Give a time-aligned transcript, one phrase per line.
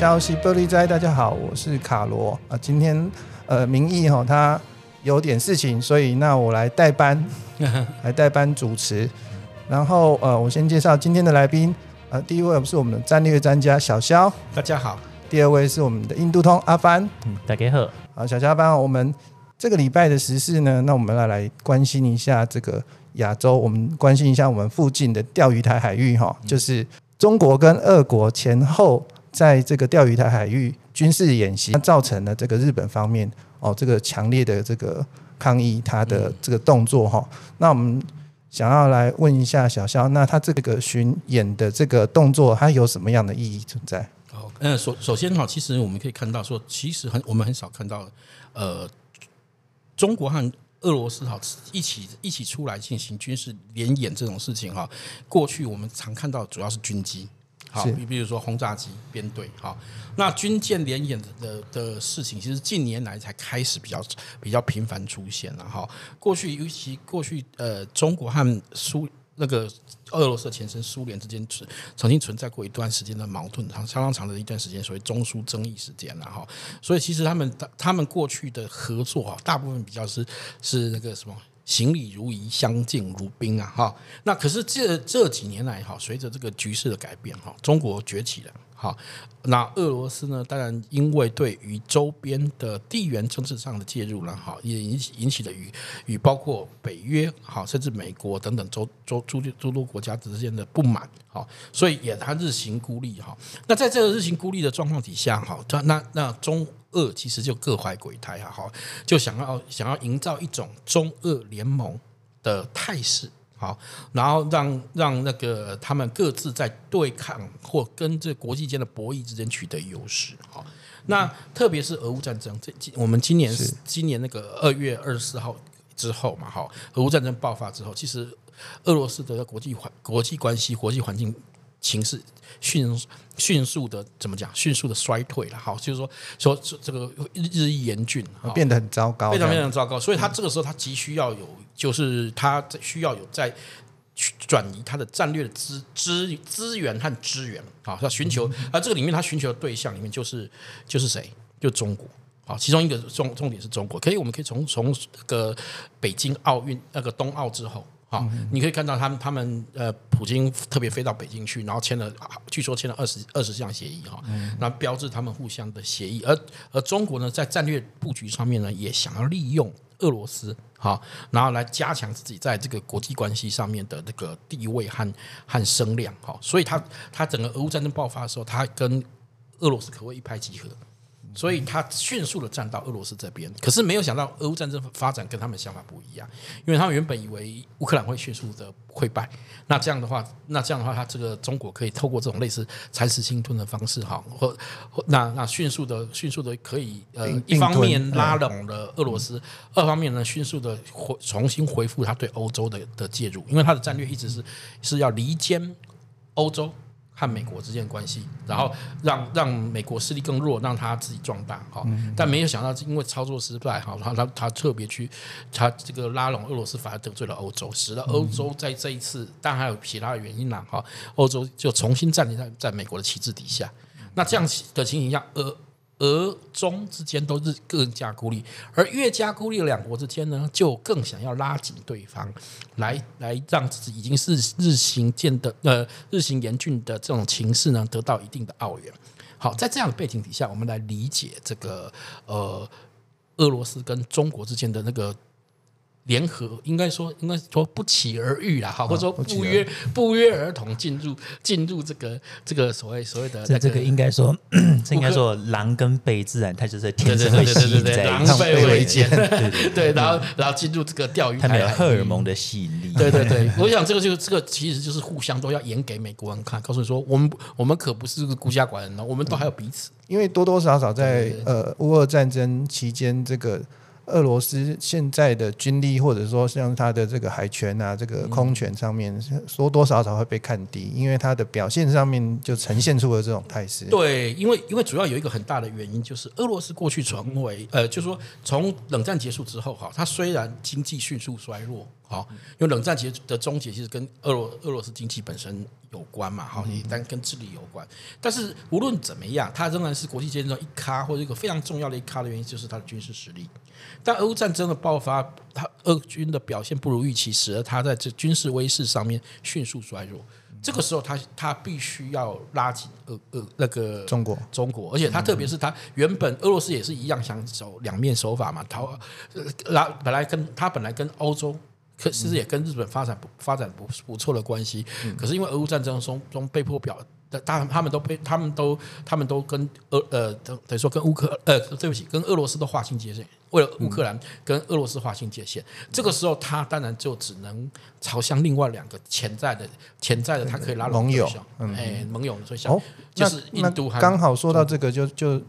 [0.00, 2.56] 消息玻璃斋，大家好，我是卡罗啊。
[2.56, 3.10] 今天
[3.44, 4.58] 呃，明义哈他
[5.02, 7.22] 有点事情，所以那我来代班，
[8.02, 9.06] 来代班主持。
[9.68, 11.74] 然后呃，我先介绍今天的来宾，
[12.08, 14.98] 呃，第一位是我们的战略专家小肖，大家好。
[15.28, 17.86] 第二位是我们的印度通阿帆，嗯，大家好。
[18.14, 19.14] 好，小肖阿帆，我们
[19.58, 22.82] 这个礼拜的时事呢，那我们来来关心一下这个
[23.16, 26.86] 亚洲，我们关心一下我们附近的钓鱼台海域哈，就是
[27.18, 29.04] 中国跟俄国前后。
[29.32, 33.30] 在这个钓鱼台海域军事演习，造成了这个日本方面
[33.60, 35.04] 哦，这个强烈的这个
[35.38, 37.26] 抗议，他的这个动作哈。
[37.58, 38.02] 那我们
[38.50, 44.00] 想要来问一下小肖，那他这个巡演的这个动作，它有什么样的意义存在？
[44.32, 48.08] 哦，嗯，首首先哈，其实我们可以看到说，其实很我们很少看到，
[48.52, 48.88] 呃，
[49.96, 51.38] 中国和俄罗斯哈
[51.72, 54.88] 一起一起出来进行军事联演这种事情哈。
[55.28, 57.28] 过去我们常看到主要是军机。
[57.70, 59.78] 好，你比如说轰炸机编队，好，
[60.16, 64.02] 那军舰联演的的的事情，其实近年来才开始比较
[64.40, 65.88] 比较频繁出现了哈。
[66.18, 69.70] 过去尤其过去呃，中国和苏那个
[70.10, 76.46] 俄罗斯的前身苏联之间存曾经存在过一段时间的矛盾，长相当长的一段时间，所谓中苏争议时间了哈。
[76.82, 80.26] 所以其实他们他们过去的合作啊，大部分比较是
[80.60, 81.36] 是那个什么。
[81.64, 83.72] 行礼如仪，相敬如宾啊！
[83.76, 83.94] 哈，
[84.24, 88.96] 那可是这这几年来哈，随着这个局势的改变哈，中国崛起了哈，
[89.44, 95.70] 那俄罗斯呢，当然因为对于周边的地缘政治上的介入了哈，也引起引起了与
[96.06, 103.36] 与包括北约哈，甚至美国等等周周诸诸多国家之间的不满哈，所以也他日行孤立哈。
[103.68, 106.66] 那在这个日行孤立的状况底下哈，那那那中。
[106.92, 108.70] 俄其实就各怀鬼胎啊，好，
[109.06, 111.98] 就想要想要营造一种中俄联盟
[112.42, 113.78] 的态势，好，
[114.12, 120.64] 然后让让那个他们各自在对抗或跟这国际间的博弈之间取得优势，好，
[121.06, 125.54] 那特别是俄乌战争，这我们今年是今年那个二月二十四号
[125.94, 128.28] 之后嘛，哈，俄乌战争爆发之后，其实
[128.84, 131.34] 俄罗斯的国际环国际关系国际环境。
[131.80, 132.20] 情势
[132.60, 133.00] 迅
[133.38, 134.50] 迅速的怎么讲？
[134.54, 135.56] 迅速的衰退了。
[135.56, 138.24] 好，就是说说这个日日益严峻，
[138.54, 139.98] 变得很糟糕，非常非常糟糕。
[139.98, 143.54] 所以他这个时候他急需要有，就是他需要有在
[144.46, 147.62] 转移他的战略的资资资源和资源。
[147.82, 150.50] 好，他寻求，而这个里面他寻求的对象里面就是
[150.86, 151.32] 就是谁？
[151.58, 152.06] 就中国。
[152.46, 153.98] 好，其中一个重重点是中国。
[153.98, 155.56] 可以，我们可以从从这个
[155.98, 157.86] 北京奥运那个冬奥之后。
[158.10, 162.12] 好，你可以看到他们，他们呃，普京特别飞到北京去，然后签了，
[162.50, 164.20] 据说签了二十二十项协议哈，
[164.58, 166.20] 那标志他们互相的协议。
[166.26, 166.36] 而
[166.72, 171.00] 而中国呢，在战略布局上面呢，也想要利用俄罗斯，好，
[171.30, 175.14] 然后来加强自己在这个国际关系上面的这个地位和
[175.46, 176.82] 和声量，哈，所以他
[177.12, 179.00] 他整个俄乌战争爆发的时候，他跟
[179.60, 180.68] 俄罗斯可谓一拍即合。
[181.34, 186.28] 所以他迅速的站到俄罗斯这边，可是没有想到俄乌战争发展跟他们想法不一样，
[186.66, 189.28] 因为他们原本以为乌克兰会迅速的溃败，
[189.66, 194.56] 那这样的话，那这样的话，他这个中国可以透过这种类似蚕食鲸吞的方式，哈，或
[195.06, 199.40] 那那迅速的迅速的可以呃，一方面拉拢了俄罗斯，
[199.74, 204.44] 二方面呢，迅速的回重新恢复他对欧洲的的介入，因为他的战略一直是
[204.82, 205.74] 是要离间
[206.34, 206.72] 欧洲。
[207.20, 211.86] 和美国之间的关系，然后让让美国势力更弱，让他自己壮大，哈。
[212.16, 215.10] 但没有想到，因为操作失败，哈，他他他特别去，
[215.52, 220.82] 他这个拉拢俄罗斯，反而得罪了欧洲，使得欧洲在这一次，当然还有其他的原因啦，哈。
[221.16, 223.70] 欧洲就重新站立在在美国的旗帜底下。
[224.14, 225.54] 那这样的情形下，呃。
[226.00, 228.44] 俄中之间都是更加孤立，
[228.74, 232.30] 而越加孤立两国之间呢，就更想要拉紧对方，
[232.76, 238.92] 来来让自己已经是日行渐的呃日行严峻的这种情势呢，得到一定的奥援。
[239.38, 241.90] 好，在这样的背景底下，我们来理解这个
[242.26, 242.68] 呃
[243.36, 245.16] 俄罗斯跟中国之间的那个。
[246.04, 254.36] 联合应该说应该说不期而遇啦，哈，或者说不约不约而同进入进入这个这个所谓所谓的、那个、这这个应该说
[254.84, 273.60] 这应该说狼跟狈自然它就是天生会吸引在狼狈为奸，对对，对， 然后然后进入这个钓鱼台，它没有荷尔蒙的吸引力，对对对，我想这个就这个其实就是互相都要演给美国人看，告诉你说我们我们可不是个孤家寡人呢，我们都还有彼此，因为多多少少在呃乌俄战争期间这个。
[274.10, 279.18] 俄罗斯现在的军力，或者说像它的这个海权啊、这个空权上面，
[279.56, 283.86] 多多少少会被看低，因为它的表现上面就呈现出了这种态势。
[283.86, 291.86] 对，因为因为主要有一个很大的原因，就是俄罗斯过去成为呃，就是说从冷战结束之后哈，它虽然经济迅速衰弱。
[292.10, 292.26] 好，
[292.58, 297.86] 因为冷战结的终结其实跟俄罗俄罗斯经济本身有关嘛，好，也但跟治理有关。
[298.20, 303.48] 但是无论怎么样，它仍然是国际间中一咖或者一个非常重要的一咖的原因，就是它的军事实力。
[304.02, 310.20] 但俄乌战争的爆发，他俄军的表现不如预期，使得他在这军事威势上面迅速衰弱。
[310.62, 318.86] 这个时候他，他他必须要拉紧俄俄那个中国中国，而且他特别是他原本俄罗斯也是一样想走两面手法嘛，他
[319.66, 321.56] 拉本来跟他本来跟欧洲。
[322.02, 324.86] 可其实也跟日本发展不发展不不错的关系，
[325.18, 326.98] 可是因为俄乌战争中中被迫表，
[327.44, 335.62] 他他们都被他们都他们都跟俄呃等等于说跟乌克呃对不起跟俄罗斯都划清界限，为了乌克兰跟俄罗斯划清界限，
[335.92, 339.68] 这个时候他当然就只能朝向另外两个潜在的
[340.00, 341.28] 潜在的他可以拉拢盟友，
[341.58, 342.76] 哎盟友，所以想
[343.14, 345.40] 就是印度刚好说到这个就就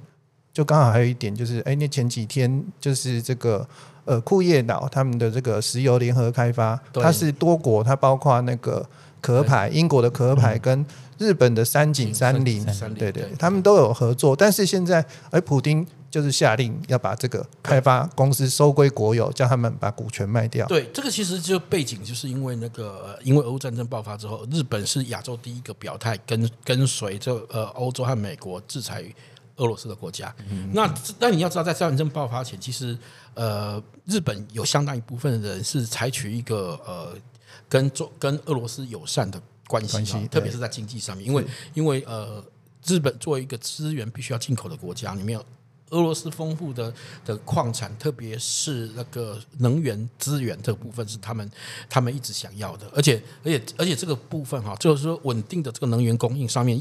[0.53, 3.67] 就刚好还有一点就是哎那前几天就是这个。
[4.03, 8.83] 呃，库页岛他们的这个石油联合开发，它是多国，它包括那个
[9.21, 10.85] 壳牌，英国的壳牌跟
[11.17, 12.65] 日本的三井三菱，
[12.95, 14.35] 对对，他们都有合作。
[14.35, 20.65] 但是现在，而普丁就是下令要把这个开发公司收归国有，叫他们把股权卖掉。
[20.65, 29.03] 对，这个其实就背景，就是因为那个，因为俄乌战争爆发之后，日本是亚洲第一个表态跟跟随这呃欧洲和美国制裁
[29.61, 30.35] 俄罗斯的国家。
[30.49, 32.97] 嗯、那那你要知道，在战争爆发前，其实。
[33.33, 37.15] 呃，日本有相当一部分的人是采取一个呃
[37.69, 42.43] 跟中跟俄罗斯友善的关系，特别是在经济上面，因为因为呃，
[42.85, 45.45] 日本作为一个资源必须要进口的国家，里面有
[45.91, 46.93] 俄罗斯丰富的
[47.25, 51.49] 的矿产，特别是那个能源资源这个部分是他们
[51.89, 56.77] 他们一直想要的，而且而且而且这个部分哈，就是说稳定的这个能源供应上面，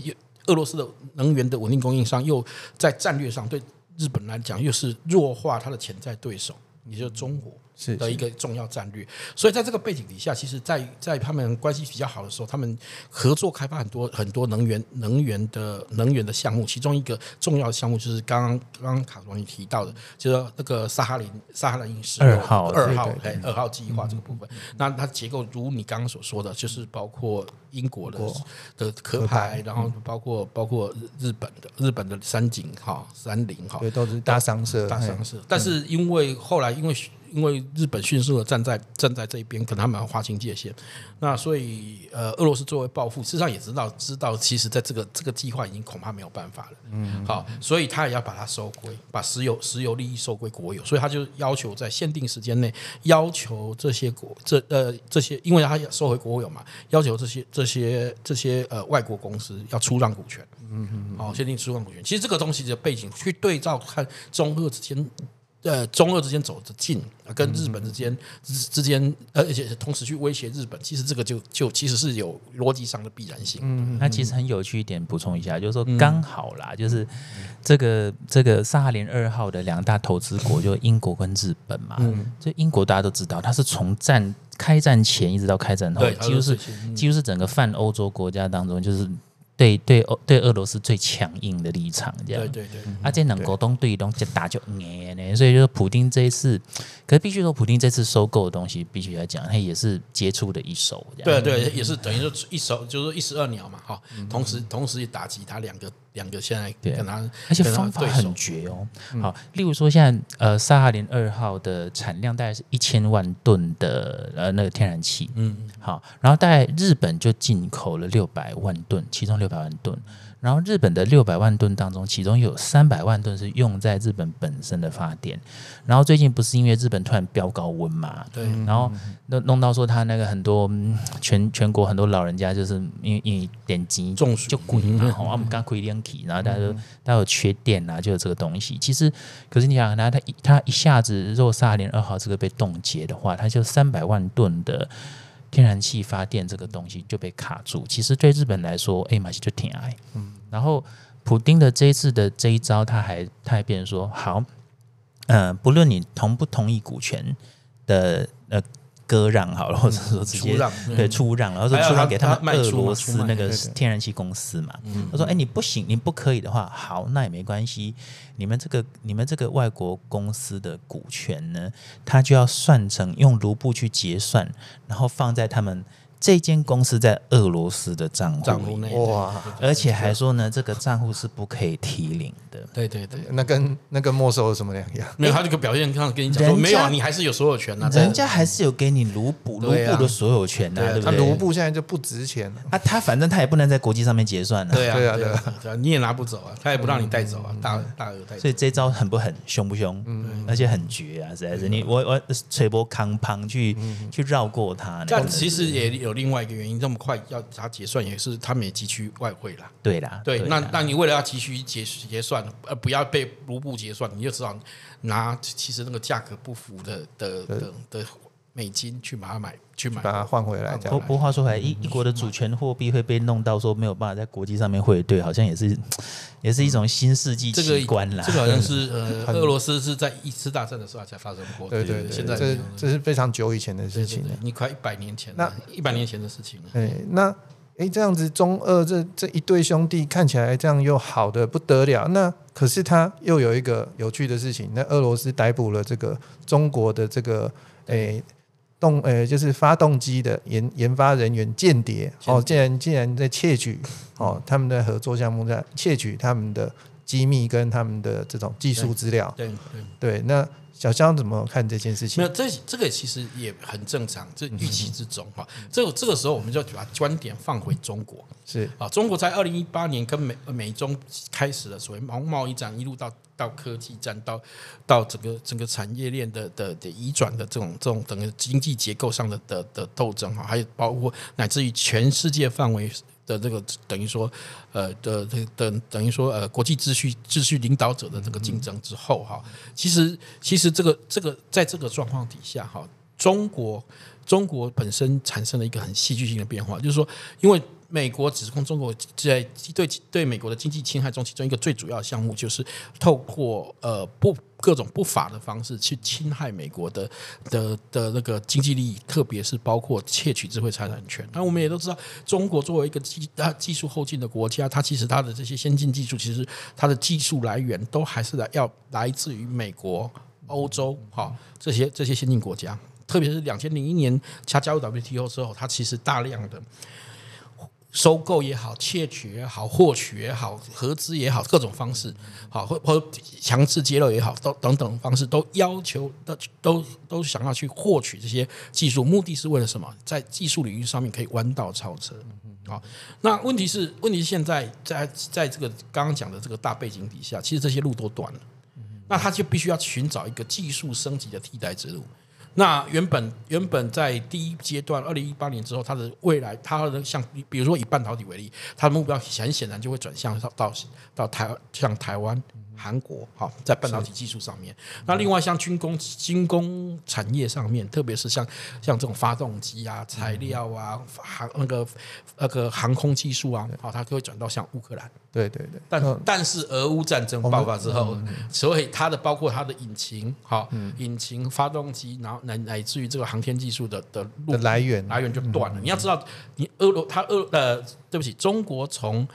[0.50, 2.44] 俄罗斯的能源的稳定供应商又
[2.76, 3.62] 在战略上对。
[3.98, 6.54] 日本来讲，又是弱化它的潜在对手，
[6.86, 7.52] 也就是中国
[7.96, 9.06] 的一个重要战略。
[9.34, 12.78] 所以在这个背景底下，其实在，在在他们关系比较好的时候，他们
[13.08, 16.64] 合作开发很多很多能源能源的能源的项目。
[16.64, 24.48] 其中一个重要的项目就是刚刚刚刚卡罗尼提到的，就是那个萨哈林萨哈林石油二号二号哎二号计划这个部分。
[24.76, 27.46] 那它结构如你刚刚所说的，就是包括。
[27.72, 28.18] 英国的
[28.76, 35.40] 的壳牌，然后包括包括日本的日本的山景哈山林哈，对，都是大商社大商社。
[35.46, 36.92] 但是因为后来因为
[37.32, 40.74] 因为日本迅速的站在站在这一边，跟他们划清界限，
[41.18, 46.78] 那所以呃，俄罗斯作为报复，事实上也知道知道，其实在这个这个计划已经恐怕没有办法了。
[46.92, 52.72] 嗯，好，所以他也要把它收归，把石油石油利益收归国有，所以他就要求在限定时间内
[53.02, 57.40] 要求这些国这呃这些，因为他要收回国有嘛，要求这些。
[57.50, 62.02] 这些这些呃外国公司要出让股权，嗯嗯，好，限定出让股权。
[62.02, 65.10] 其实这个东西的背景去对照看中俄之间，
[65.62, 67.02] 呃中俄之间走得近，
[67.34, 73.60] 跟日本之间之之间，而且同时去威胁日本，其实这个就就其实是有逻辑上的必然性。
[73.62, 77.06] 嗯，那其实很有趣一点，补充一下，就是说刚好啦，就是
[77.62, 84.34] 这个这个萨哈林二号的两大投资国就英国跟日本嘛，嗯，就英国大家都知道，它是从战。
[84.58, 86.54] 开战前一直到开战后，几乎是
[86.94, 89.08] 几乎是整个泛欧洲国家当中，就是
[89.60, 92.42] 对对俄对俄罗斯最强硬的立场，这样。
[92.50, 92.92] 对对对。
[93.02, 96.58] 而且能够东对东就打就硬呢，所以就是普丁这一次，
[97.06, 101.06] 可是必须说，普丁这次收购的东西，必须来讲，他也是接触的一手。
[101.22, 104.00] 对对，也是等于说一手，就是一石二鸟嘛，哈。
[104.30, 105.92] 同时同时也打击他两个。
[106.14, 108.86] 两个现在跟他，而且方法很绝哦。
[109.22, 119.96] 好，例如说现在呃，萨哈林二号的产量大概是一千万吨的呃那个天然气，嗯，好，然后大概日本就进口了六百万吨，其中六百万吨。
[120.40, 125.38] 然后日本的六百万吨当中，其中有三百万吨是用在日本本身的发电。
[125.84, 128.24] 然后最近不是因为日本突然飙高温嘛？
[128.32, 128.44] 对。
[128.64, 128.90] 然后
[129.26, 130.70] 弄弄到说他那个很多
[131.20, 138.78] 全全国很多老人家就是因为因为点击中暑就滚嘛， 我们刚亏电体，然后大家都大家有缺电啊，就有这个东西。
[138.78, 139.12] 其实
[139.50, 144.88] 可是你想，他他他一下子若萨连二号这个被冻结的话，他就三百万吨的。
[145.50, 149.96] 天然气发电这个东西就被卡住，其实对日本来说，哎，马西就挺矮。
[150.14, 150.84] 嗯，然后
[151.24, 154.44] 普丁的这一次的这一招，他还他还变成说，好，
[155.26, 157.36] 嗯、呃，不论你同不同意股权
[157.86, 158.62] 的呃
[159.10, 160.56] 割让好了，或者说直接
[160.94, 164.72] 对出让，然后说出让给他们俄罗斯那个天然气公司嘛。
[165.10, 167.92] 他说：“哎，你不行，你不可以的话，好，那也没关系。
[168.36, 171.72] 你们这个你们这个外国公司的股权呢，
[172.04, 174.48] 他就要算成用卢布去结算，
[174.86, 175.84] 然后放在他们。”
[176.20, 179.42] 这间公司在俄罗斯的账账户内，哇！
[179.58, 182.60] 而且还说呢，这个账户是不可以提领的。
[182.74, 185.08] 对对对，那跟那跟没收有什么两样？
[185.16, 187.88] 没有，他这个表现上跟你讲说，没有啊，你还是有所有权呐。
[187.94, 191.16] 人家还是有给你卢布卢布的所有权呐，对不对？
[191.16, 192.62] 卢布现在就不值钱了。
[192.70, 194.74] 啊，他反正他也不能在国际上面结算了。
[194.74, 195.16] 对啊，对啊，
[195.62, 198.42] 对啊，你也拿不走啊，他也不让你带走啊，大大额带走。
[198.42, 200.02] 所以这招狠不狠，凶不凶？
[200.06, 203.74] 嗯，而且很绝啊，实在是你我我吹波康胖去
[204.12, 205.02] 去绕过他。
[205.08, 206.80] 但其实也有另外一个原因。
[206.80, 209.70] 这么快要他结算，也是他们也急需外汇啦。
[209.82, 214.58] 对啦，对，那那你为了要急需结结算，呃，不要被卢布结算，你就只好
[215.02, 218.06] 拿其实那个价格不符的的的的
[218.52, 220.76] 美金去把它买，去买把它换回来。
[220.76, 225.76] 不不话说回来，一一国的主权货币会被弄到说没有办法在国际上面汇兑，好像也是
[226.42, 228.24] 也是一种新世纪奇观啦。
[228.26, 231.68] 这个好像是呃， 俄罗斯是在一次大战的时候才发生过。
[231.68, 236.68] 对对对，现在这这是非常久以前的事情了，你快一百年前，那一百年前的事情了。
[236.72, 237.34] 对，那
[237.78, 247.50] 哎，这样子中俄这这一对兄弟看起来这样又好的不得了，那可是他又有一个有趣的事情，那俄罗斯逮捕了这个中国的这个
[247.86, 248.20] 诶。
[248.80, 253.78] 动呃，就是发动机的研研发人员间谍哦，竟然竟然在窃取
[254.16, 256.72] 哦，他们的合作项目在窃取他们的
[257.04, 259.32] 机密跟他们的这种技术资料。
[259.36, 259.54] 对对
[260.00, 260.48] 对，那
[260.80, 262.24] 小江怎么看这件事情？
[262.24, 265.46] 没有，这这个其实也很正常，这预期之中哈。
[265.70, 270.98] 这个这个时候，我们就把观点放回中国是啊，中国在二零一八年跟美美中
[271.30, 273.12] 开始了所谓贸贸易战，一路到。
[273.40, 274.38] 到科技战，到
[274.86, 282.92] 到整个整个产业链的的的移转的这种这种整个经济结构上的的的斗争哈，还有包括乃至于全世界范围
[283.26, 284.30] 的这个等于说
[284.72, 289.42] 呃的这等等于说呃国际秩序秩序领导者的这个竞争之后哈，
[289.74, 292.86] 其实其实这个这个在这个状况底下哈，
[293.16, 293.82] 中国
[294.24, 297.06] 中国本身产生了一个很戏剧性的变化，就是说
[297.40, 297.60] 因为。
[297.90, 299.42] 美国指控中国在
[299.74, 302.64] 对对美国的经济侵害中，其中一个最主要的项目就是
[303.00, 307.10] 透过呃不各种不法的方式去侵害美国的
[307.44, 311.28] 的的那个经济利益，特别是包括窃取智慧财产权。
[311.32, 320.08] 那我们也都知道，中国作为一个技啊技术后进的国家，它其实它的这些先进技术，其实它的技术来源都还是来要来自于美国、
[320.46, 322.78] 欧洲哈这些这些先进国家。
[323.04, 326.62] 特别是两千零一年它加入 WTO 之后，它其实大量的。
[327.92, 332.14] 收购也好，窃取也好，获取也好，合资也好，各种方式，
[332.48, 333.02] 好或或
[333.40, 339.92] 强制揭露也好，都等等方式，都要求都都都想要去获取这些技术，目的是为了什么？
[340.04, 342.14] 在技术领域上面可以弯道超车。
[342.66, 342.80] 好，
[343.22, 348.40] 那问题是，问题现在在在这个刚刚讲的这个大背景底下，其实这些路都断了，
[349.08, 352.04] 那他就必须要寻找一个技术升级的替代之路。
[352.54, 360.72] 那原本原本在第一阶段，二零一八年之后，它的未来，它的像比如说以半导体为例，它的目标很显然就会转向到到
[361.14, 362.42] 到台像台湾。
[362.80, 368.46] 韩国好，在半导体技术上面，那另外像军工、军工产业上面，特别是像
[368.80, 371.86] 像这种发动机啊、材料啊、航那个
[372.38, 375.10] 那个航空技术啊，好，它就会转到像乌克兰。
[375.30, 375.80] 对对对。
[375.88, 378.16] 但但是俄乌战争爆发之后，
[378.50, 385.80] 所以它的包括它的引擎，好，引擎、发动机，然后乃乃至于这个航天技术的的路来源来源就断了。
[385.82, 386.24] 你要知道，
[386.56, 387.76] 你俄罗它俄呃，
[388.10, 389.28] 对不起，中国从。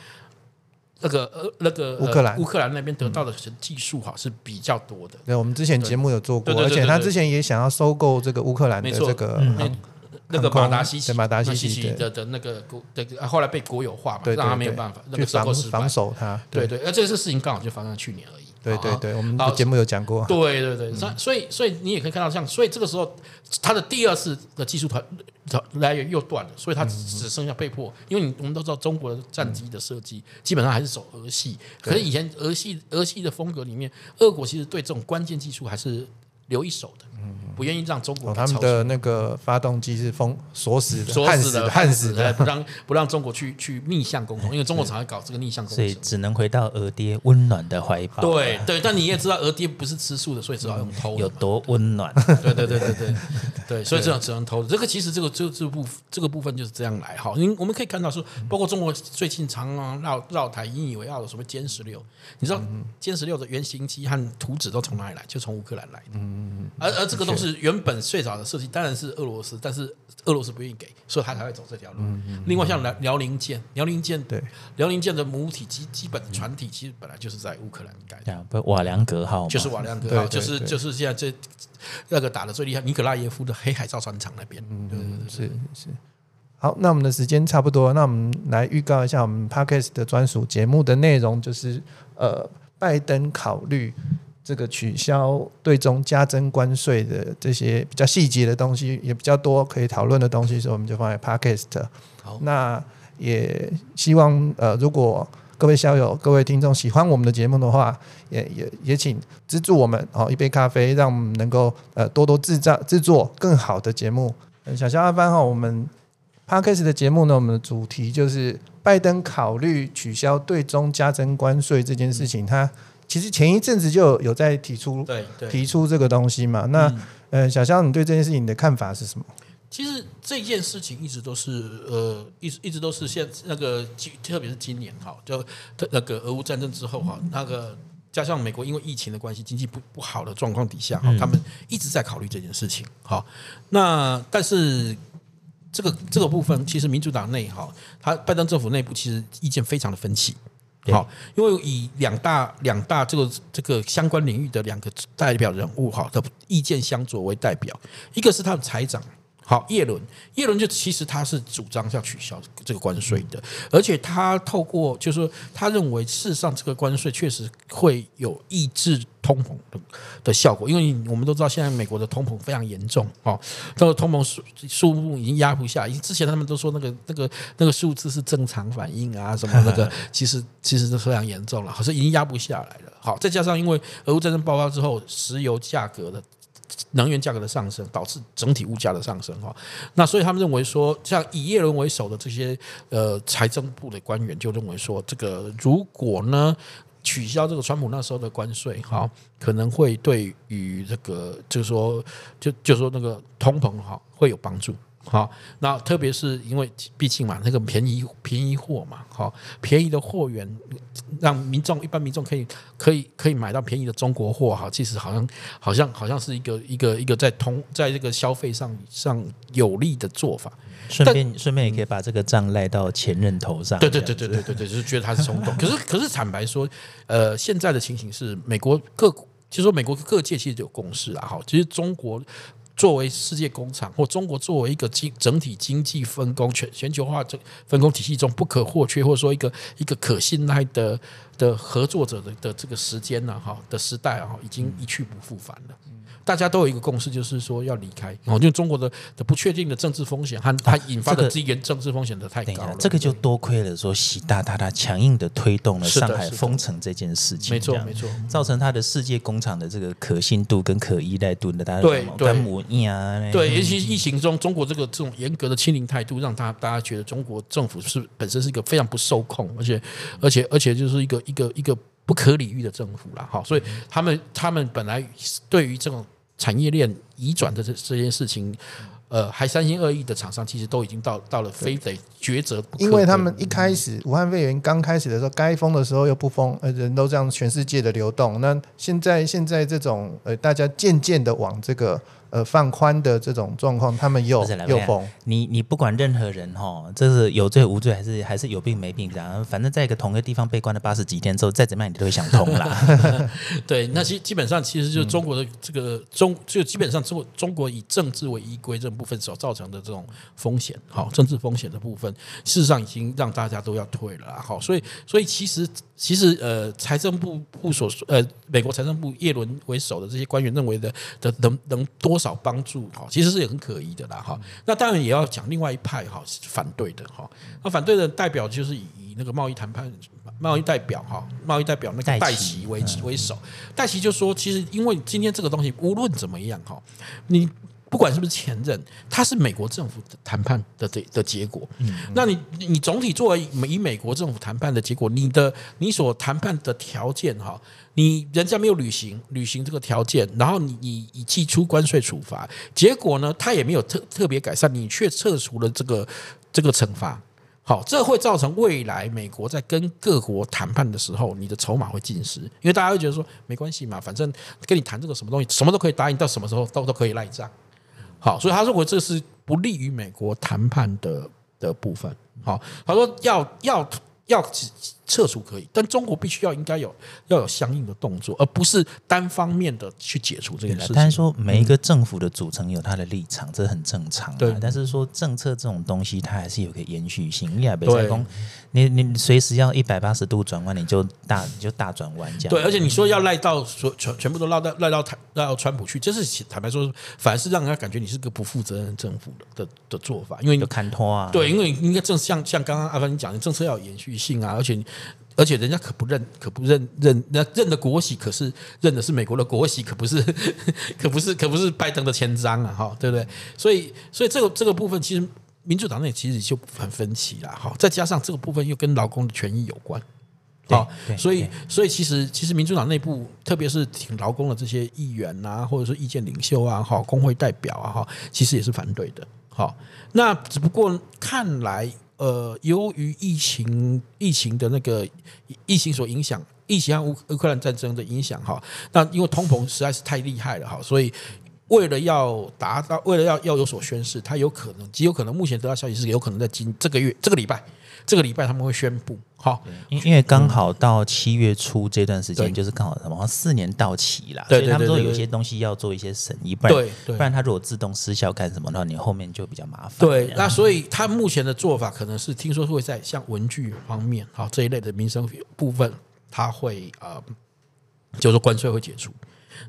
[1.05, 3.31] 那个呃，那个乌克兰乌克兰那边得到的
[3.62, 5.13] 技术哈是比较多的。
[5.24, 9.39] 对，我们之前节目有做过，而且他之前也想要收购这个乌克兰的这个
[10.29, 16.41] 那个马达西奇马达西奇的的那个国的，后来被国有化嘛，让他没有办法那个防防守他。
[16.50, 18.45] 对对，而这个事情刚好就发生在去年而已。
[18.65, 20.25] 对对对，我们节目有讲过。
[20.25, 23.15] 对对对，所以所以所以你也可以看到，像所以这个时候，
[23.62, 25.03] 他的第二次的技术团
[25.74, 27.93] 来源又断了，所以他只剩下被迫。
[28.07, 36.07] 因为你我们都知道，中国的战机的设计基本上还是走俄系，可是以前俄系俄系的风格里面，俄国其实对这种关键技术还是
[36.48, 37.05] 留一手的。
[37.55, 48.21] 不愿意让中国、哦、他们的那个发动机是封锁死的，锁死的，焊死的，不让不让中国去去逆向沟通，因为中国常常搞这个逆向沟通，所以只能回到俄爹温暖的怀抱。
[48.21, 51.19] 对对，但你也知道俄爹不是吃素的，所以只好用偷、嗯。
[51.19, 52.13] 有多温暖？
[52.43, 53.15] 对对对对对。
[53.67, 54.63] 对，所以这样只能偷。
[54.63, 57.33] 这个其实这个这这部这个部分就是这样来哈。
[57.35, 62.03] 因我们可以看到说，包括中国最近常常绕绕台引以为傲的什么歼十六，
[62.39, 62.62] 你知道
[63.01, 65.24] 歼十六的原型机和图纸都从哪里来？
[65.27, 66.12] 就从乌克兰来的。
[66.13, 69.94] 嗯，而而这个都是原本最早的设计，当然是俄罗斯，但是
[70.25, 72.00] 俄罗斯不愿意给，所以他才会走这条路。
[72.46, 74.44] 另外像辽辽宁舰，辽宁舰对，
[74.78, 81.34] 辽宁舰的母体基基本的船体其实本来就是在乌克兰改的，不瓦良格号就是瓦良格号，就是就是现在这。
[82.10, 85.88] 那个打的最厉害，尼可拉耶夫的黑海造船厂那边，嗯，是是。
[86.58, 91.80] 好，那我们的时间差不多，那我们来预告一下我们 Podcast 的专属节目的内容，就是
[92.16, 92.50] 呃，
[92.80, 93.94] 拜登考虑
[94.46, 101.84] 这个取消对中加征关税的这些比较细节的东西，也比较多可以讨论的东西，所以我们就放在 Podcast。
[102.22, 102.82] 好，那
[103.18, 107.98] 也希望呃，如果各位校友、各位听众喜欢我们的节目的话，
[108.30, 114.32] 也也也请资助我们哦，一杯咖啡，让我们能够呃多多制造制作更好的节目。
[114.78, 115.90] 小肖阿帆哈，我们
[116.48, 122.46] Podcast 的节目呢，我们的主题就是拜登考虑取消对中加征关税这件事情。
[122.46, 122.70] 他
[123.15, 125.07] 其实前一阵子就有在提出
[125.50, 126.65] 提出这个东西嘛。
[126.65, 126.93] 那
[127.29, 129.25] 呃，小肖，你对这件事情的看法是什么？
[129.69, 131.50] 其实这件事情一直都是
[131.88, 133.88] 呃，一直一直都是现那个，
[134.22, 135.41] 特别是今年哈，就
[135.91, 137.77] 那个俄乌战争之后哈，那个
[138.12, 142.86] 加上美国因为疫情的关系，经济不不好的状况底下哈，他们一直在考虑这件事情。
[143.01, 143.25] 好，
[143.69, 144.93] 那但是
[145.72, 150.36] 这个这个部分，其实民主党内哈，他拜登政府内部其实意见非常的分歧。
[150.92, 157.77] 好，因为以两大两大这个这个相关领域的两个代表人物哈的意见相左为代表，
[158.13, 159.01] 一个是他的财长。
[159.48, 160.02] 好，叶伦，
[160.34, 169.80] 叶伦就其实他是主张要取消这个关税的，而且他透过就是说，他认为事实上这个关税确实会有抑制通膨的
[170.24, 173.40] 的效果，因为我们都知道现在美国的通膨非常严重啊，
[173.75, 182.92] 这个通膨数数目已经压不下，因为之前他们都说那个那个那个数字是正常反应啊，什么那个 其实其实是非常严重了，好像已经压不下来了。
[183.00, 186.20] 好，再加上因为俄乌战争爆发之后，石油价格的。
[186.91, 189.55] 能源价格的上升导致整体物价的上升哈，
[189.94, 192.58] 那所以他们认为说，像以耶伦为首的这些
[192.89, 196.55] 呃财政部的官员就认为说，这个如果呢
[197.03, 202.03] 取消这个川普那时候的关税哈，可能会对于这个就是说
[202.39, 204.74] 就就说那个通膨哈会有帮助。
[205.05, 210.45] 好，那特别是因为毕竟嘛，那个便宜便宜货嘛，好便宜的货源，
[211.19, 212.45] 让民众一般民众可以
[212.77, 220.51] 可以可以买到便宜的中国货，哈，其实好像好像好像是一个一个一个在通在这个消费上上有利的做法。
[220.89, 223.79] 顺便顺便也可以把这个账赖到前任头上。
[223.79, 225.55] 对对对对对对对，就是觉得他是冲动。
[225.55, 226.68] 可是可是坦白说，
[227.07, 229.09] 呃，现在的情形是美国各
[229.50, 232.22] 其实说美国各界其实有共识啊，哈，其实中国。
[232.75, 241.00] 作为世界工厂，或中国作为一个经整体经济分工全全球化这分工体系中不可或缺，或者说一个一个可信赖的
[241.38, 245.75] 的合作者的的这个时间呢，哈的时代啊，已经一去不复返了。
[246.25, 248.11] 大家都有一个共识，就是说要离开。
[248.25, 252.75] 哦，因为中国的的不确定的政治风险和它引发的资源政治风险的太高了。
[252.77, 262.03] 这个就多亏了说习大大他强硬的推动了上海封城这件事情，没错没错，造成他的世界工厂的这个可信度跟可依赖度的大家对。
[262.18, 269.79] 对对，对，尤其疫情中中国这个这种严格的清零态度，让他大家觉得中国政府是本身是一个非常不受控，而且
[270.20, 275.05] 而且而且就是一个一个一个不可理喻的政府了哈，所以他们他们本来
[275.50, 276.05] 对于这种。
[276.37, 278.53] 产业链移转的这这件事情，
[279.07, 282.61] 呃，还三心二意的厂商，其实都已经到到了非得抉择。
[282.77, 288.41] 因为他们一开始武汉肺炎刚开始的时候，该封的时候又不封，呃，人都这样全世界的流动。
[288.41, 292.01] 那现在现在这种呃，大家渐渐的往这个。
[292.29, 295.07] 呃，放宽的这种状况，他们又又疯。
[295.24, 302.77] 你你不管任何人哈，这是有罪无罪，还是还是有病没病这样，反正在一个同一个地方被关了八十几天之后，再怎么样你都会想通啦。
[303.66, 315.68] 对，那基基本上其实就是中国的这个中，就基本上中中国以政治为依归这部分所造成的这种风险，好，政治风险的部分，事实上已经让大家都要退了，好，所以所以其实。
[315.98, 324.38] 其实，呃，财政部部所说，呃，美国财政部叶伦为首的这些官员认为的的能能多少帮助哈，其实是也很可疑的啦哈。
[324.66, 327.29] 那当然也要讲另外一派哈，反对的哈。
[327.64, 329.90] 那反对的代表就是以以那个贸易谈判
[330.38, 333.38] 贸易代表哈，贸易代表那个戴奇为为首。
[333.74, 336.81] 戴奇就说，其实因为今天这个东西无论怎么样哈，
[337.27, 337.50] 你。
[337.96, 338.77] 不管是不是前任，
[339.10, 341.66] 他是美国政府谈判的的的结果。
[341.77, 347.58] 嗯，那你你总体作为以美国政府谈判的结果，你的你所谈判的条件哈，
[347.94, 356.05] 你人家没有履行履行这个条件，然后你你你寄出关税处罚，结果呢，他也没有特特别改善，你却撤除了这个
[356.51, 357.22] 这个惩罚。
[357.64, 364.29] 好，这会造成未来美国在跟各国谈判的时候，你的筹码会尽失，因为大家会觉得说没关系嘛，反正
[364.66, 367.50] 跟你谈这个什么东西，什么都可以答应，到什么时候都都可以赖账。
[368.25, 372.11] 好，所以他认为这是不利于美国谈判的的部分。
[372.44, 373.88] 好，他说要要
[374.25, 374.44] 要
[375.05, 376.94] 撤除可以，但中国必须要应该有
[377.27, 380.96] 要有相应的动作，而不是单方面的去解除这件事情。
[380.96, 384.35] 但是说每一个政府的组成有它的立场，嗯、这很正常。
[384.37, 387.55] 对，但是说政策这种东西，它还是有个延续性。
[387.55, 388.25] 你也别再说，
[388.72, 392.50] 你你随时要一百八十度转弯，你就大你就大转弯这样。
[392.50, 401.29] 对，而且你说要赖到所全全部都赖到赖到台赖到川普去，这是坦白说，反而是让人家感觉你是个不负责任政府的的的做法，因为你看拖啊。
[401.31, 404.75] 对，因为应该正像像刚刚阿凡你讲的，政策要有延续性啊，而且。
[405.37, 410.21] 而且人家可不认，可不认认那认的国玺，可是认的是美国的国玺，可不是，
[410.98, 413.27] 可不是，可不是拜登的签章啊，哈，对不对？
[413.57, 415.27] 所以，所以这个这个部分，其实
[415.63, 417.75] 民主党内其实就很分歧了，哈。
[417.77, 420.01] 再加上这个部分又跟劳工的权益有关，
[420.69, 429.75] 好，所以，所以其实其实民主党内部，特别是挺劳工的这些议员啊，或者说意见领袖啊，哈，工会代表啊，哈，其实也是反对的，好。
[430.13, 431.91] 那只不过看来。
[432.18, 435.08] 呃，由于疫情疫情的那个
[435.66, 441.12] 疫情所影响，疫情和乌乌克兰战争的影响哈，那因为通膨实在是太厉害了哈，所以
[441.68, 447.64] 为了要达到，为了要要有所宣示，他有可能极有可能，目前得到消息是有可能在今这个月这个礼拜。
[448.05, 460.07] 这个礼拜他们会宣布，好，因因为刚好到七月初这段时间，就是刚好什么四年到期了，所以他们说有些东西要做一些审议，不然不然他如果自动失效干什么的话，你后面就比较麻烦。
[460.07, 465.91] 对，那所以他目前的做法可能是听说会在像文具方面，好这一类的民生部分，
[466.29, 467.24] 他会呃，
[468.20, 469.11] 就是关税会解除。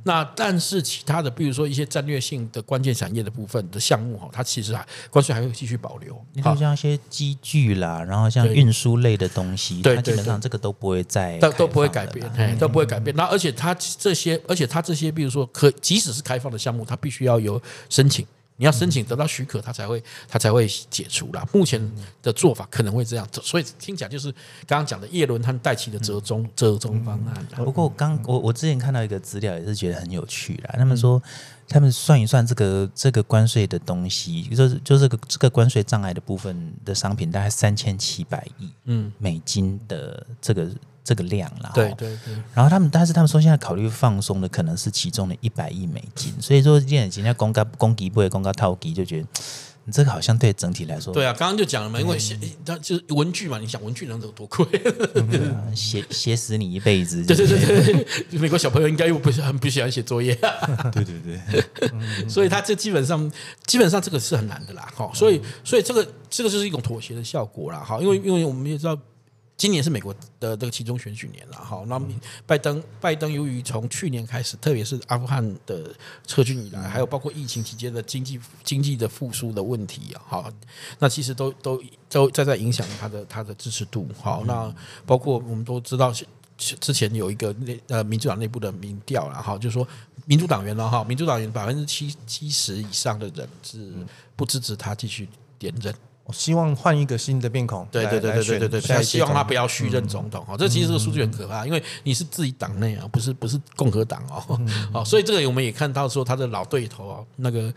[0.04, 6.16] 那但是其他的，比如说一些战略性的关键产业的部分的项目哈，它其实还关税还会继续保留。
[6.32, 13.14] 你说像一些机具啦，然后像运输类的东西，它基本上这个都不会再都都不会改变，都不会改变。
[13.16, 18.26] 那而且它这些，而且它这些，比如说可即使是开放的项目，它必须要有申请。
[18.56, 21.46] 你要申请得到许可，他才会他才会解除啦。
[21.52, 21.80] 目前
[22.22, 24.32] 的做法可能会这样，所以听起来就是
[24.66, 27.46] 刚刚讲的叶伦和戴琪的折中折中方案。
[27.56, 30.74] 不过刚我我之前看到一个资料，也是觉得很有趣啦。
[30.78, 31.22] 他们说，
[31.68, 40.68] 他们算一算这个这个关税的东西，就是就这个这个关税障碍的部分的商品，大概三千七百亿嗯美金的这个。
[41.06, 42.34] 这个量了，对对对。
[42.52, 49.26] 然后他们，但是他们说现在考虑放松的可能是其中的一百亿美金，所以说现在人家公告公给不会公告套给，就觉得
[49.84, 52.18] 你 这个好像对整体来说，对啊，刚刚就讲了嘛，因为
[52.64, 54.66] 它就是文具嘛，你想文具能有多贵？
[55.76, 58.06] 写写死你一辈子，对对对对，
[58.40, 60.34] 美国小朋友应该又不是很不喜欢写作业，
[60.90, 63.30] 对 对对，所以他这基本上
[63.64, 68.98] 基本上这个是很难的啦，哈，所以所以这个这个就是一种妥协的效果啦，哈，因为因为我们也知道。
[69.56, 71.98] 今年是美国的这个其中选举年了，哈，那
[72.46, 75.90] 拜登拜登由于从去年开始，特别是阿富汗的
[76.26, 80.52] 撤军以来，还有包括疫情期间的经济经济的复苏的问题啊，好，
[80.98, 84.70] 那其实都都都在在影响他的他的支持度，好，那
[85.06, 86.12] 包括我们都知道，
[86.58, 89.88] 之前有一个内呃民主党内部的民调了，哈，就是说
[90.26, 93.90] 民主党员了哈，民主党员百分之七七十以上的人是
[94.36, 95.26] 不支持他继续
[95.60, 95.94] 连任。
[96.26, 100.44] 我希望换一个新的面孔，对对对对对对对，希望他不要续任总统。
[100.48, 104.60] 哦，这其实这个数据很可怕，因为你是自己党内啊，不是不是共和党哦。
[104.92, 107.72] 好， 所以这个我们也看到说他的老对头啊，那个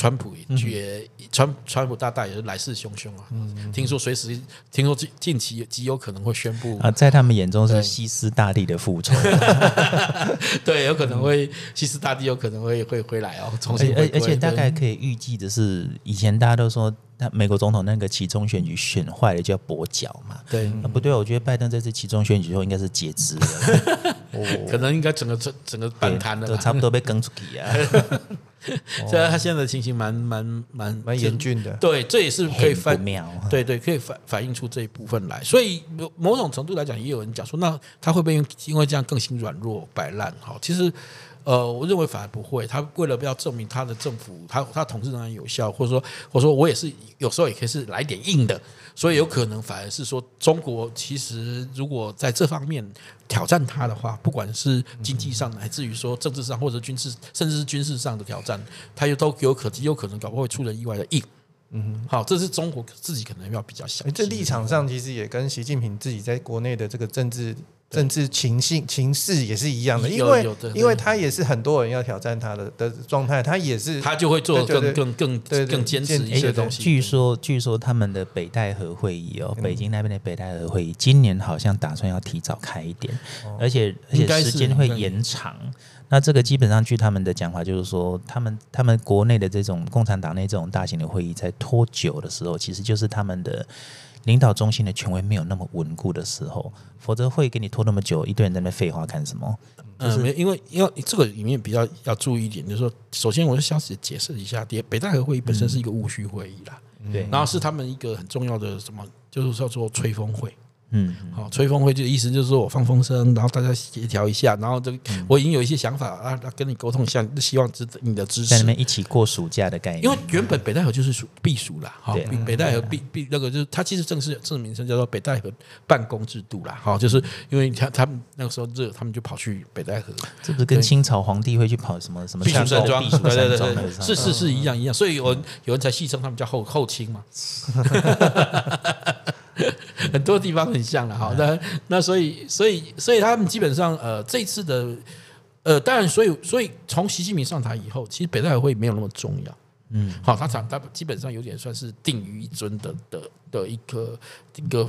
[0.00, 3.28] 川普也川川普大大也是来势汹汹啊。
[3.70, 4.40] 听说随时
[4.72, 9.12] 听说近近期极有可能会宣布啊，在他们眼中是西斯大帝的复仇。
[10.64, 13.94] 对，有可能会西斯大帝有可能会会回来哦，重新。
[13.94, 16.90] 而而且大概可以预计的是，以前大家都说。
[17.22, 20.40] 那美国总统那个其中选举选坏了就要跛脚嘛？
[20.48, 23.46] 对，啊、不对，我觉得拜登这次其中选举之后应该是截肢了，
[24.66, 27.68] 可能应该整个整整个反弹了，都差不多被更出去啊。
[29.08, 33.02] 虽然他现在的情形蛮蛮蛮蛮严峻的，对，这也是可以反
[33.48, 35.42] 对对，可以反反映出这一部分来。
[35.42, 35.82] 所以
[36.16, 38.34] 某种程度来讲，也有人讲说，那他会不会
[38.66, 40.32] 因为这样更心软弱摆烂？
[40.40, 40.92] 哈，其实。
[41.50, 42.64] 呃，我认为反而不会。
[42.64, 48.60] 他为了不要证明他的政府，他他统治仍然有效，或者说，或者说我也是有时候也可以是来点硬的，
[48.94, 52.88] 所以有可能反而是说，中国其实如果在这方面
[53.26, 61.20] 挑战他的话，不管是经济上，乃至于说政治上或者军事，甚至是军事上的挑战，他又都有可极有可能搞不好会出人意外的硬。
[61.70, 64.08] 嗯，好，这是中国自己可能要比较想。
[64.12, 67.56] 这立场上其实也跟习近平自己在国内的这个政治。
[67.90, 76.80] 政治情性情势也是一样的，因为因为他也是很多人要挑战他的的状态，他也是他就会做更更更更坚持一些东西。
[76.80, 83.12] 据说据说他们的北戴河会议哦，北京那边的北戴河会议，今年好像打算要提早开一点，
[83.58, 85.56] 而且而且时间会延长。
[86.08, 93.66] 那这个基本上据他们的讲法，就是说他们他们国内的这种共产党内这种大型的会议在拖久的时候，其实就是他们的。
[94.24, 99.58] 领导中心的权威没有那么稳固的时候，否则会给你拖那么久，一堆人在那废话干什么？
[99.98, 106.80] 嗯，因为因为这个里面比较要注意一点，就是说，首先我就详细解释一下，第北戴河会议本身是一个务虚会议啦，
[107.12, 110.54] 对，然后是他们一个很重要的什么，就是叫做吹风会。
[110.92, 114.98] 嗯，好，吹风会就意思就是说我放风声，然后大家协调一下，然后这个
[115.28, 120.04] 我已经有一些想法啊，跟你沟通一下，希望支你的支持，在那边一起过暑假的概念。
[120.04, 125.50] 因为原本北戴河就是属避暑啦，好，北戴河避避那个就是它其实正式正式名称叫做北戴河
[125.86, 133.00] 办公制度啦，好，就是因为他他们那个时候热，他们就跑去北戴河，这不是跟清朝皇帝会去跑什么什么避暑山庄？
[133.02, 137.22] 避暑山庄是是是一样一样，所以有人有人才戏称他们叫后后清嘛。
[140.12, 144.96] 很多地方很像了好，那那所以所以所以他们基本上呃这次的
[145.62, 149.58] 呃当然所以所以从习近平上台以后，其实北戴河会没有那么重要，
[149.90, 154.18] 嗯，好，他讲他基本上有点算是定于一尊的的的一个
[154.56, 154.88] 一个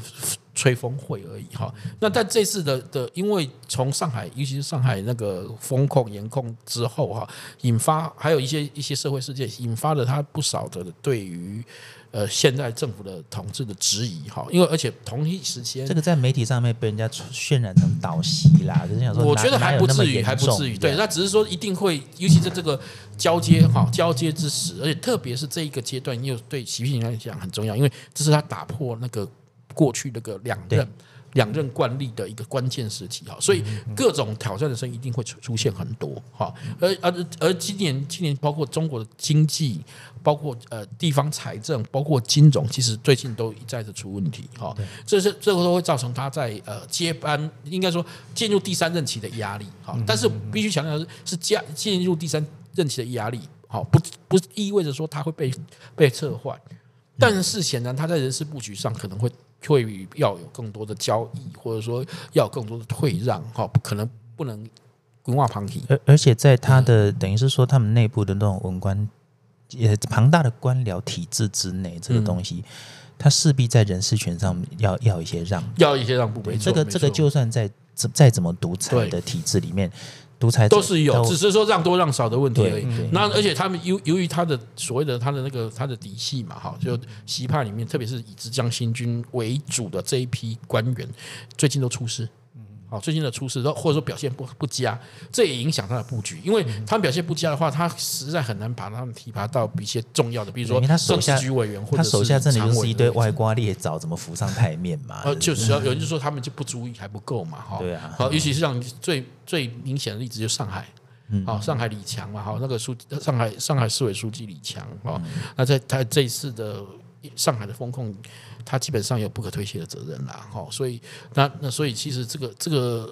[0.53, 1.73] 吹风会而已哈。
[1.99, 7.27] 那但这次的的因为从上海尤其是上海那个风控严控之后哈，
[7.62, 11.63] 引发还有一些一些社会事件，引发了他不少的对于。
[12.12, 22.78] 呃，现在政府的统治的质疑哈，因为而且同一时间，这个在媒体上面被人家渲染成倒袭啦，就是想说，我觉得还不至于，还不至于，对，那只是说一定会，尤其在这个
[23.17, 29.26] 交接哈交接之时，而且特别是这一个阶段，又对习近平来讲很重要，因为这是他打破那个
[29.74, 30.86] 过去那个两任。
[31.34, 33.63] 两任惯例的一个关键时期哈，所以
[33.96, 39.80] 各种挑战的声音一定会出出现很多哈，而而而今年今年包括中国的经济，
[40.22, 55.54] 包括呃地方财政，包括金融，其实最近都一再的出问题哈，这是这个都会造成他在呃接班，应该说进入第三任期的压力哈，但是必须强调的是是加进入第三任期的压力，好不不意味着说他会被
[55.96, 56.60] 被撤换，
[57.17, 59.32] 但是显然他在人事布局上可能会。
[59.67, 64.69] 会要有更多的交易，或者说要有更多的退让，哈，不可能不能
[65.26, 65.84] 文化旁提。
[65.88, 69.10] 而而且在他的等于是说，他们内部的那种文官，
[69.69, 72.63] 也庞大的官僚体制之内，这个东西，
[73.17, 76.41] 他势必在人事权上要要一些让，要一些让步。
[76.60, 79.91] 这个这个，就算在再怎么独裁的体制里面。
[80.41, 82.86] 独裁都是有，只是说让多让少的问题而已。
[83.12, 91.08] 那而且他们由由于他的所谓的他的那个他的底细嘛，哈，就西派里面，特别是以浙江新军为主的这一批官员，
[91.56, 92.27] 最近都出事。
[92.91, 94.99] 好，最近的出事，或者说表现不不佳，
[95.32, 96.41] 这也影响他的布局。
[96.43, 105.21] 因为他们表现不佳的话，他实在很难把他们提拔到一些重要的，比如说政治局委员，或者他手下真的就是一堆外挂劣枣，怎么浮上台面嘛？
[105.23, 107.77] 呃，就是有人就说他们就不足以，还不够嘛，哈。
[107.80, 108.13] 对啊。
[108.17, 110.86] 好，尤其是像最最明显的例子，就是上海，
[111.45, 115.21] 好，上海李强嘛，好，那个书上海上海市委书记李强，哈，
[115.56, 116.84] 那在他这一次的
[117.36, 118.15] 上海的风控。
[118.63, 121.01] 他基本上有不可推卸的责任啦，哈，所以
[121.34, 123.12] 那那所以其实这个这个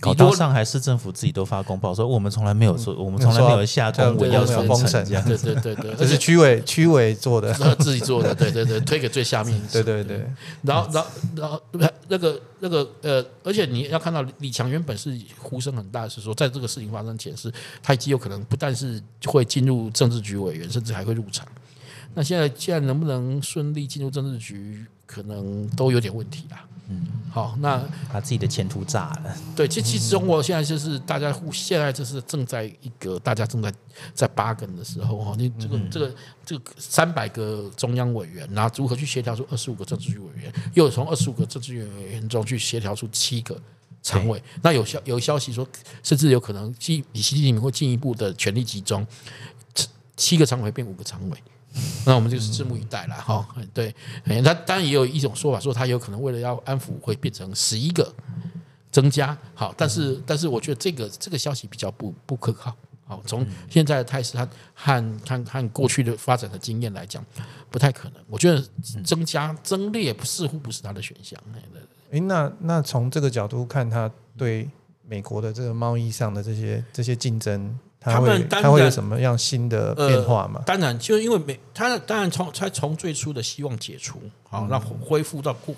[0.00, 10.26] 搞到上海市政府自己都发公报说，我们从来没有说，我们从来没有下公文要封城，这样，对对对对， 这是区委区委做的， 自己做的，对对对，推给最下面， 对对对，
[10.62, 11.62] 然后然后然后
[12.08, 21.46] 那个那个呃，而且你要看到李强原本是呼声很大，是说在这个事情发生前是，他极有可能不但是会进入政治局委员，甚至还会入场。
[22.16, 26.64] 那现在现在能不能顺利进入政治局，可能都有点问题啦。
[26.88, 27.78] 嗯，好，那
[28.10, 29.36] 把自己的前途炸了。
[29.54, 33.70] 对，其其实中国现在就是大家互现在就是正在一个大家正在
[34.14, 35.34] 在拔根的时候哈。
[35.36, 36.14] 你这个这个
[36.46, 43.60] 这个三百个中央委员，然后如何去协调出二十五个政治局委员，又从二十五个政治局委员中去协调出七个
[44.02, 44.42] 常委。
[44.62, 45.68] 那有消有消息说，
[46.02, 49.06] 甚至有可能进习近平会进一步的权力集中，
[50.16, 51.36] 七个常委变五个常委。
[52.04, 53.46] 那我们就是拭目以待了哈。
[53.74, 53.94] 对，
[54.42, 58.14] 他当然也有一种说法，说他有可能为了要安抚，会变成十一个
[58.90, 59.36] 增加。
[59.54, 62.74] 好，但是但是我觉得这个这个消息比较不不可靠。
[63.08, 67.24] 好，从现在的态势和和和和过去的发展的经验来讲，
[67.70, 68.20] 不太可能。
[68.28, 68.60] 我觉得
[69.04, 71.40] 增加增列似乎不是他的选项。
[72.10, 74.68] 诶，那那从这个角度看，他对
[75.06, 77.78] 美国的这个贸易上的这些这些竞争，
[78.12, 80.60] 他们他会有什么样新的变化吗？
[80.60, 85.74] 呃、当然，就因为每他当然从他从最初的希望解除，好，让恢复到过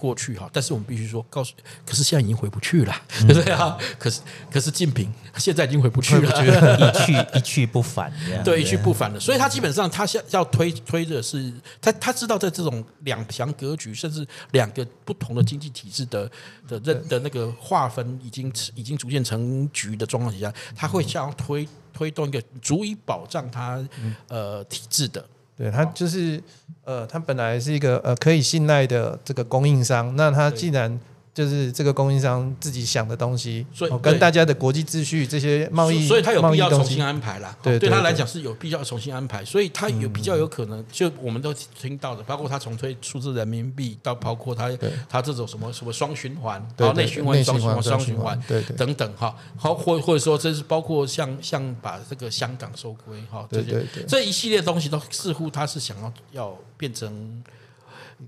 [0.00, 1.52] 过去哈，但是我们必须说，告诉，
[1.84, 2.96] 可是现在已经回不去了，
[3.28, 3.76] 对啊？
[3.98, 8.10] 可是可是，习近平现在已经回不去了，一去一去不返，
[8.42, 9.20] 对，一去不返了。
[9.20, 16.30] 所以他基本上他现要推推的是，他他知道在这种两强格局，甚至两个不同的经济体制的
[16.66, 23.86] 的认的那个划分已经已经逐渐成局的状况底下，他会想要推推动一个足以保障他
[24.28, 25.22] 呃体制的。
[25.60, 26.42] 对，他就是，
[26.84, 30.98] 呃，他本来是一个呃可以信赖的这个供应商，那他既然。
[31.32, 37.56] 就是这个供应商自己想的东西，所以跟大家的国际秩序这些贸易，所以他有必要重新安排啦。
[37.62, 44.70] 对，对他来讲是有必要重新安排，所以他有比较有可能，就我们都听到的，包括他重推数字人民币，到包括他
[45.08, 57.42] 他这种什么什么双循环，然后内循环、双循环、双循环，对等等哈，好或或者说这是包括像像把这个香港收归哈，这些这一系列东西都似乎他是想要要变成。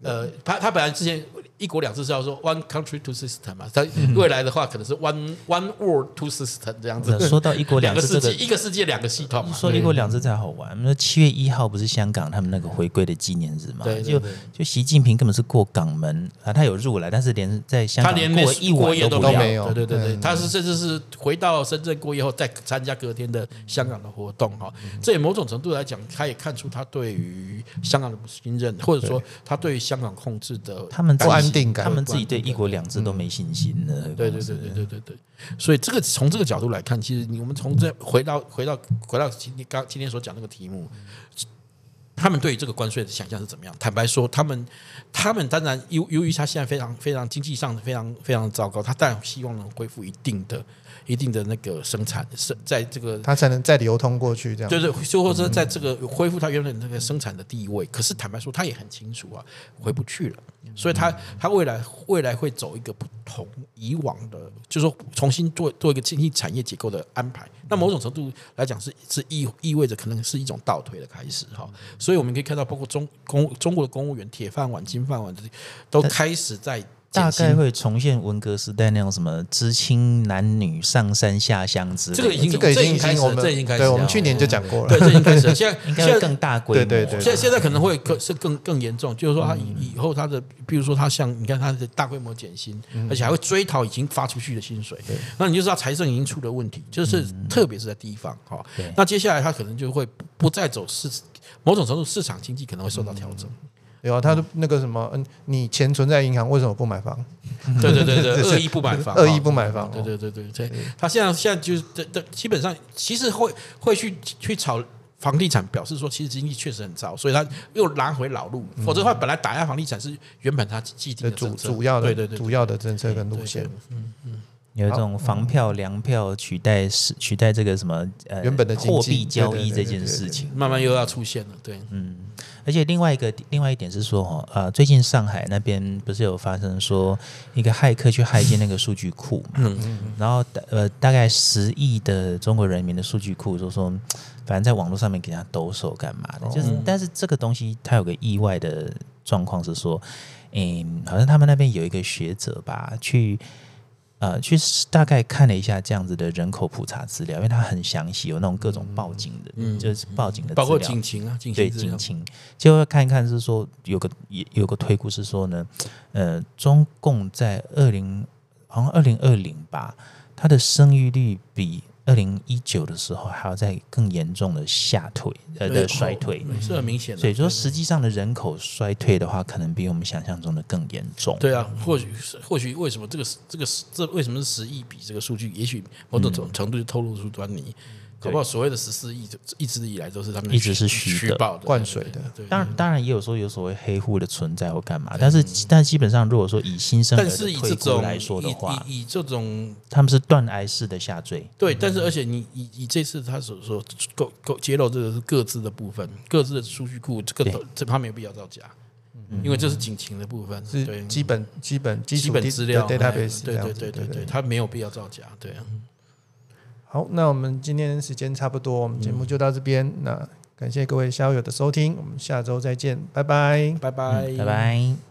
[0.03, 1.23] 呃，他他本来之前
[1.63, 7.17] 一国两制是要说 one country two system 嘛，他未来的话可能是 one one world two system 这样子。
[7.29, 9.57] 说到一国两制，这个一个世界两个系统嘛。
[9.57, 13.85] 说一国两制才好玩，那七月一号不是香港他们那个回归的纪念日嘛？
[13.85, 14.21] 对，就
[14.53, 19.73] 就习近平根本是过港门啊，他有入来，但是连在香港过一晚都没有。
[19.73, 24.69] 对对对对，他是甚至是回到深圳过夜后再参加隔天的香港的活动哈。
[25.01, 29.83] 这也某种程度来讲，他也看出他对于香港的不信任，或者说他对于。
[29.93, 34.09] 香港控制的他们不安定感，他们自己对一国两制都没信心了。
[34.17, 35.17] 对对对对对对对，
[35.59, 40.89] 所以这个从这个角度来看，其实你我们从这回到回到回到今天刚今天所讲那个题目，
[42.17, 43.75] 他们对于这个关税的想象是怎么样？
[43.79, 44.67] 坦白说，他们
[45.13, 50.65] 他们当然由由于他现在非常非常经济上非常非常糟糕，他当然希望能恢复一定的。
[51.07, 57.85] 一定的那个生产是在这个，它才能再流通过去，这样对对，就或者在这个恢复它原本那个生产的地位。
[57.87, 59.45] 可是坦白说，他也很清楚啊，
[59.81, 60.37] 回不去了，
[60.75, 64.39] 所以他他未来未来会走一个不同以往的，
[64.69, 67.49] 就是说重新做做一个经济产业结构的安排。
[67.69, 71.69] 那某种程度来讲，是是意意味着可能是一种倒退的开始哈。
[71.99, 75.51] 所以我们可以看到，包括中公中国的公务员铁饭碗、金饭碗这些，
[75.91, 76.85] 都开始在。
[77.13, 82.23] 大概会重现文革时代那种什么知青男女上山下乡之类的。
[82.23, 83.81] 这个已经，这个已经开始，我们这已经开始。
[83.81, 84.89] 对，我们去年就讲过了。
[84.89, 85.55] 对，这已经开始。
[85.55, 86.85] 现在 应该更大规模。
[86.85, 87.21] 对对对。
[87.21, 94.99] 现在现在可能会更是更更严重，就是说他以以后他的，比如说他像你看他的大规模减薪，而且还会追讨已经发出去的薪水。
[95.37, 98.65] 那你就知道财政已经出了问题，就是特别是在地方哈。
[98.97, 100.07] 那接下来他可能就会
[100.39, 101.11] 不再走市，
[101.63, 103.47] 某种程度市场经济可能会受到调整。
[104.03, 107.25] 有啊，他的那个什么，嗯，你钱存在银行，为什么不买房？
[107.81, 109.89] 对对对对， 恶意不买房，恶意不买房。
[109.93, 114.83] 对对对对对，他现在现在就是这这基本上其实会会去去炒
[115.19, 118.67] 房地产，表示说其实经济确实很糟，所以他又拉回老路。
[118.85, 123.65] 否则的话，本来打压房地产是原本他既定的主主要的对对对主要的政策跟路线。
[123.91, 124.43] 嗯嗯，
[124.75, 131.55] 有一种房票粮票取代是取代这个什么呃原本的货币交易这件事情，慢慢又要出现了。
[131.63, 132.17] 对，嗯。
[132.65, 137.19] 而且另外一个另外一点是说，哦，呃，最近上海那边不是有发生说
[137.55, 143.91] 一个骇客去骇进那个数据库嘛，嗯嗯，然后呃大概十亿的中国人民的数据库，就说
[144.47, 148.93] 反正在网络上面给他抖手干嘛的，就是但是这个东西它有个意外的
[149.25, 150.01] 状况是说，
[150.53, 153.39] 嗯，好像他们那边有一个学者吧去。
[154.23, 154.57] 呃，去
[154.89, 162.25] 大概看了一下这样子的人口普查资料，因为它很详细，有那种各种报警的，嗯、就是报警的资料，包括警情啊，警情对警情，
[162.57, 165.67] 就会看一看是说有个也有个推估是说呢，
[166.13, 168.25] 呃，中共在二零
[168.69, 169.93] 好像二零二零吧，
[170.37, 171.83] 它的生育率比。
[172.05, 177.21] 二零一九的时候，还要再更严重的下退，呃的衰退，是很明显的。
[177.21, 181.37] 所以说，实际上的人口衰退的话，可能比我们想象中的更严重。
[181.39, 185.51] 对啊，或许是或许为什么这个这个这为什么是十亿比这个数据？
[185.53, 187.75] 也许某种程度就透露出端倪。
[188.23, 192.21] 搞不好所谓的十四亿，一直以来都是他们一直是虚报的灌水的。
[192.49, 201.45] 当然，当然也有说有所谓黑户的存在或干嘛，但是但基本上如果说以新生儿的推估来说的话，以这种他们是断崖式的下坠。
[201.59, 208.63] 对，但是而且你以以这次他所说够够揭露这个是各自的部分，各自的数据库这个这他没有必要造假，
[209.43, 215.65] 因为这是警情的部分，是基本基本基本资料 database，对对对对对，他没有必要造假，对啊。
[216.93, 219.87] 好，那我们今天时间差不多，我们节目就到这边。
[219.87, 225.03] 嗯、那感谢各位校友的收听，我们下周再见，拜拜，拜拜，拜拜。